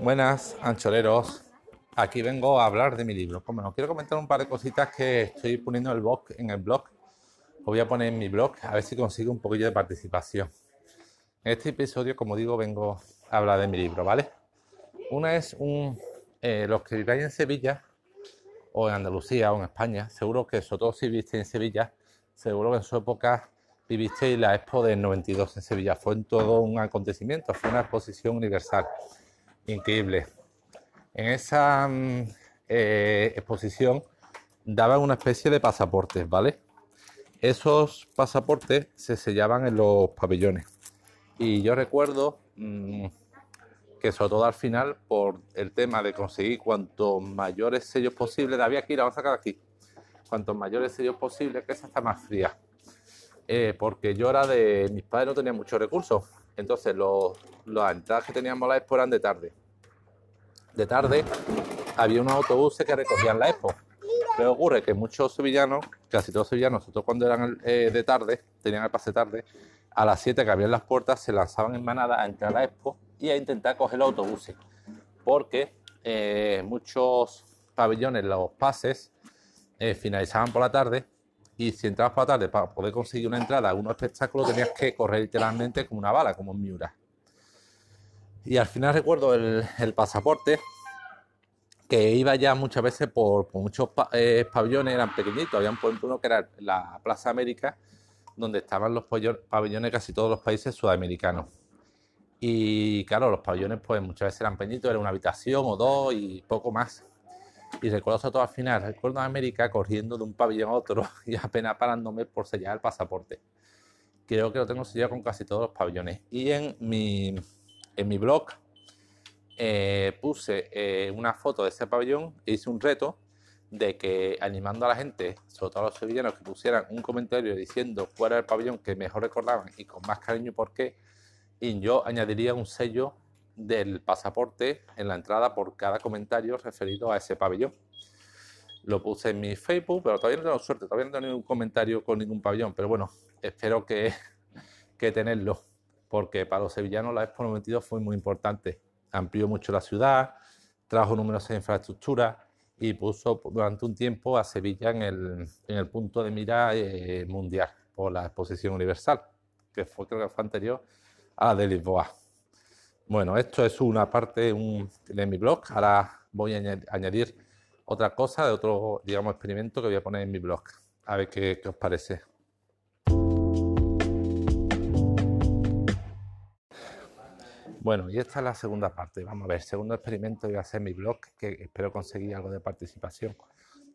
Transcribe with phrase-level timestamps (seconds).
[0.00, 1.42] Buenas, ancholeros.
[1.94, 3.42] Aquí vengo a hablar de mi libro.
[3.46, 6.24] Bueno, quiero comentar un par de cositas que estoy poniendo en el blog.
[6.36, 6.50] En.
[6.50, 10.50] Os voy a poner en mi blog a ver si consigo un poquillo de participación.
[11.44, 14.28] En este episodio, como digo, vengo a hablar de mi libro, ¿vale?
[15.10, 15.98] Una es un.
[16.42, 17.82] Eh, los que viváis en Sevilla,
[18.72, 21.92] o en Andalucía, o en España, seguro que, sobre todo si viviste en Sevilla,
[22.34, 23.48] seguro que en su época
[23.88, 25.94] vivisteis la Expo del 92 en Sevilla.
[25.96, 28.86] Fue en todo un acontecimiento, fue una exposición universal
[29.66, 30.26] increíble.
[31.14, 32.24] En esa mm,
[32.68, 34.02] eh, exposición
[34.64, 36.58] daban una especie de pasaportes, ¿vale?
[37.40, 40.66] Esos pasaportes se sellaban en los pabellones.
[41.38, 43.06] Y yo recuerdo mm,
[44.00, 48.82] que sobre todo al final, por el tema de conseguir cuantos mayores sellos posibles, había
[48.82, 49.58] que ir, vamos a sacar aquí,
[50.28, 52.56] cuantos mayores sellos posibles, que esa está más fría.
[53.46, 56.24] Eh, porque yo era de, mis padres no tenían muchos recursos,
[56.56, 57.36] entonces los,
[57.66, 59.52] las entradas que teníamos la expo eran de tarde.
[60.74, 61.24] De tarde
[61.96, 63.74] había unos autobuses que recogían la expo.
[64.36, 68.82] Pero ocurre que muchos sevillanos, casi todos sevillanos, nosotros cuando eran eh, de tarde, tenían
[68.82, 69.44] el pase tarde,
[69.90, 72.64] a las 7 que abrían las puertas se lanzaban en manada a entrar a la
[72.64, 74.56] expo y a intentar coger los autobuses.
[75.22, 77.44] Porque eh, muchos
[77.76, 79.12] pabellones, los pases,
[79.78, 81.04] eh, finalizaban por la tarde
[81.56, 84.70] y si entrabas por la tarde para poder conseguir una entrada a unos espectáculos tenías
[84.70, 86.94] que correr literalmente como una bala, como en Miura.
[88.44, 90.60] Y al final recuerdo el, pasaporte
[91.88, 95.54] que iba ya muchas veces por, muchos eh, pabellones, eran pequeñitos.
[95.54, 97.76] Había por ejemplo uno que era la Plaza América,
[98.36, 101.46] donde estaban los pabellones casi todos los países sudamericanos.
[102.40, 106.42] Y claro, los pabellones pues muchas veces eran pequeñitos, era una habitación o dos y
[106.46, 107.04] poco más.
[107.82, 111.76] Y recuerdo al final, recuerdo a América corriendo de un pabellón a otro y apenas
[111.76, 113.40] parándome por sellar el pasaporte.
[114.26, 116.20] Creo que lo tengo sellado con casi todos los pabellones.
[116.30, 117.34] Y en mi,
[117.96, 118.46] en mi blog
[119.56, 123.18] eh, puse eh, una foto de ese pabellón e hice un reto
[123.70, 127.54] de que animando a la gente, sobre todo a los sevillanos, que pusieran un comentario
[127.54, 130.96] diciendo cuál era el pabellón que mejor recordaban y con más cariño por qué,
[131.60, 133.14] y yo añadiría un sello
[133.56, 137.74] del pasaporte en la entrada por cada comentario referido a ese pabellón.
[138.84, 142.04] Lo puse en mi Facebook, pero todavía no tengo suerte, todavía no tengo ningún comentario
[142.04, 143.10] con ningún pabellón, pero bueno,
[143.40, 144.12] espero que,
[144.98, 145.64] que tenerlo,
[146.08, 148.80] porque para los sevillanos la Expo 92 fue muy importante.
[149.10, 150.34] Amplió mucho la ciudad,
[150.88, 152.36] trajo numerosas infraestructuras
[152.78, 157.24] y puso durante un tiempo a Sevilla en el, en el punto de mira eh,
[157.26, 159.22] mundial por la exposición universal,
[159.72, 160.84] que fue creo que fue anterior
[161.36, 162.10] a la de Lisboa.
[163.14, 165.62] Bueno, esto es una parte de mi blog.
[165.70, 167.32] Ahora voy a añadir
[167.84, 170.64] otra cosa de otro, digamos, experimento que voy a poner en mi blog.
[171.04, 172.22] A ver qué, os parece.
[177.78, 179.22] Bueno, y esta es la segunda parte.
[179.22, 182.58] Vamos a ver, segundo experimento voy a hacer mi blog, que espero conseguir algo de
[182.58, 183.36] participación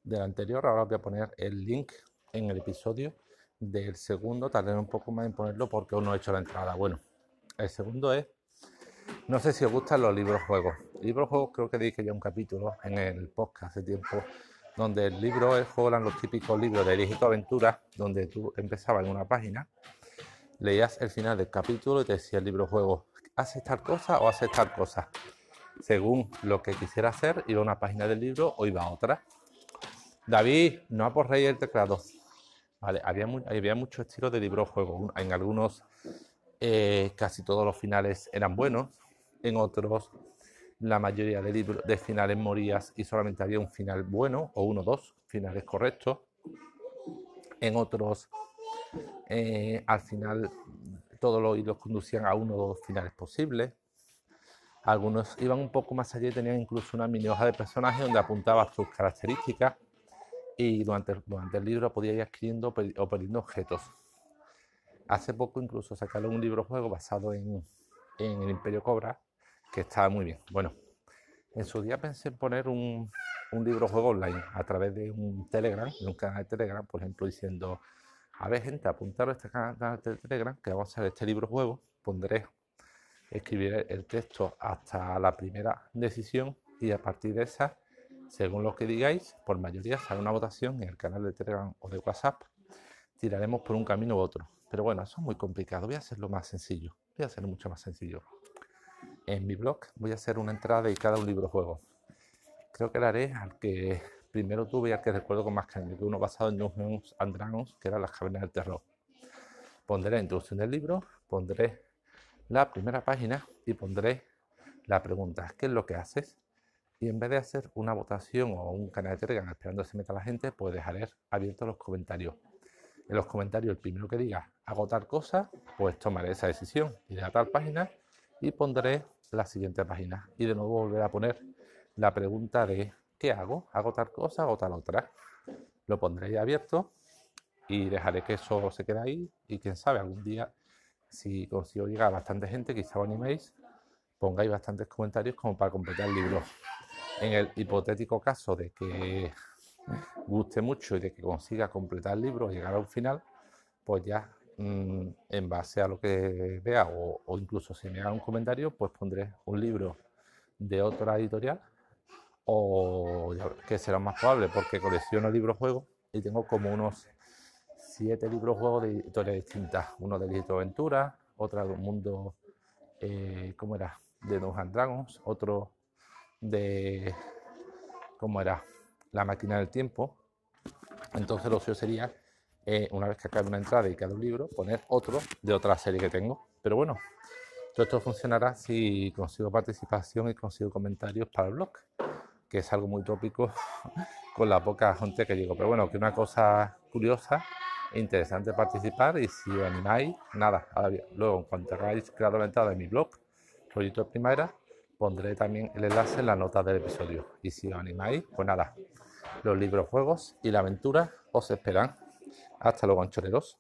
[0.01, 0.65] del anterior.
[0.65, 1.91] Ahora voy a poner el link
[2.31, 3.13] en el episodio
[3.59, 4.49] del segundo.
[4.49, 6.73] Tardaré un poco más en ponerlo porque aún no he hecho la entrada.
[6.75, 7.01] Bueno,
[7.57, 8.25] el segundo es
[9.29, 10.75] no sé si os gustan los libros juegos.
[11.01, 14.23] Libros juegos creo que dije ya un capítulo en el podcast hace tiempo,
[14.75, 19.05] donde el libro el juego eran los típicos libros de Elige aventura, donde tú empezabas
[19.05, 19.67] en una página,
[20.57, 24.27] leías el final del capítulo y te decía el libro juego, ¿haces tal cosa o
[24.27, 25.09] haces tal cosa?
[25.79, 29.23] Según lo que quisiera hacer, iba a una página del libro o iba a otra.
[30.25, 32.01] David, no rey el teclado.
[32.81, 35.13] Vale, había, había muchos estilos de libro juego.
[35.15, 35.83] En algunos
[36.59, 38.89] eh, casi todos los finales eran buenos,
[39.43, 40.09] en otros
[40.79, 44.81] la mayoría de, libros, de finales morías y solamente había un final bueno o uno
[44.81, 46.19] o dos finales correctos.
[47.59, 48.29] En otros,
[49.27, 50.49] eh, al final,
[51.19, 53.73] todos los hilos conducían a uno o dos finales posibles.
[54.83, 58.17] Algunos iban un poco más allá y tenían incluso una mini hoja de personaje donde
[58.17, 59.75] apuntabas tus características
[60.57, 63.81] y durante, durante el libro podías ir escribiendo o perdiendo objetos.
[65.07, 67.65] Hace poco incluso sacaron un libro juego basado en,
[68.19, 69.19] el Imperio Cobra,
[69.71, 70.39] que estaba muy bien.
[70.51, 70.73] Bueno,
[71.55, 73.11] en su día pensé en poner un,
[73.51, 77.25] libro juego online a través de un Telegram, de un canal de Telegram, por ejemplo,
[77.25, 77.81] diciendo,
[78.33, 81.47] a ver gente, apuntaros a este canal de Telegram, que vamos a hacer este libro
[81.47, 82.45] juego, pondré,
[83.31, 87.77] escribiré el texto hasta la primera decisión y a partir de esa,
[88.27, 91.89] según lo que digáis, por mayoría sale una votación en el canal de Telegram o
[91.89, 92.43] de WhatsApp,
[93.17, 94.49] tiraremos por un camino u otro.
[94.69, 95.87] Pero bueno, eso es muy complicado.
[95.87, 96.95] Voy a hacerlo más sencillo.
[97.17, 98.23] Voy a hacerlo mucho más sencillo.
[99.29, 101.81] En mi blog voy a hacer una entrada dedicada a un libro juego.
[102.71, 105.95] Creo que la haré al que primero tuve y al que recuerdo con más cariño,
[105.95, 108.81] que uno basado en Dungeons and Dragons, que era Las Cavernas del Terror.
[109.85, 111.79] Pondré la introducción del libro, pondré
[112.47, 114.23] la primera página y pondré
[114.87, 116.35] la pregunta, ¿qué es lo que haces?
[116.99, 119.97] Y en vez de hacer una votación o un canal de Telegram esperando que se
[119.97, 122.33] meta la gente, pues dejaré abiertos los comentarios.
[123.07, 127.23] En los comentarios, el primero que diga hago tal cosa, pues tomaré esa decisión, iré
[127.23, 127.91] a tal página
[128.41, 130.29] y pondré la siguiente página.
[130.37, 131.39] Y de nuevo volveré a poner
[131.95, 133.69] la pregunta de ¿qué hago?
[133.73, 135.11] ¿Hago tal cosa o tal otra?
[135.87, 136.91] Lo pondré abierto
[137.67, 140.51] y dejaré que eso se quede ahí y quién sabe, algún día
[141.09, 143.53] si consigo llegar a bastante gente, quizá os animéis,
[144.17, 146.41] pongáis bastantes comentarios como para completar el libro.
[147.19, 149.33] En el hipotético caso de que
[150.27, 153.21] guste mucho y de que consiga completar el libro, llegar a un final,
[153.83, 154.29] pues ya
[154.59, 158.91] mm, en base a lo que vea o, incluso si me haga un comentario, pues
[158.91, 159.97] pondré un libro
[160.57, 161.61] de otra editorial
[162.45, 163.33] o
[163.67, 167.07] que será más probable porque colecciono libros juegos y tengo como unos
[167.77, 169.89] siete libros juegos de editoriales distintas.
[169.99, 172.35] Uno de Lito Aventura, otra de un mundo,
[172.99, 173.99] eh, ¿cómo era?
[174.21, 175.71] De Dungeons Dragons, otro
[176.41, 177.15] de,
[178.17, 178.63] ¿cómo era?
[179.11, 180.17] La máquina del tiempo.
[181.13, 182.11] Entonces lo suyo sería,
[182.71, 185.75] eh, una vez que acabe una entrada y cada un libro, poner otro de otra
[185.75, 186.49] serie que tengo.
[186.61, 186.95] Pero bueno,
[187.73, 191.71] todo esto funcionará si consigo participación y consigo comentarios para el blog,
[192.47, 193.51] que es algo muy tópico
[194.35, 195.55] con la poca gente que llego.
[195.55, 197.43] Pero bueno, que una cosa curiosa
[197.95, 200.67] interesante participar y si os animáis, nada,
[201.15, 203.09] luego en cuanto hagáis creado la entrada de mi blog,
[203.73, 204.53] Proyecto de Primavera,
[204.99, 207.25] pondré también el enlace en la nota del episodio.
[207.41, 208.75] Y si os animáis, pues nada,
[209.41, 211.95] los libros, juegos y la aventura os esperan.
[212.59, 213.57] Hasta luego, anchoreros.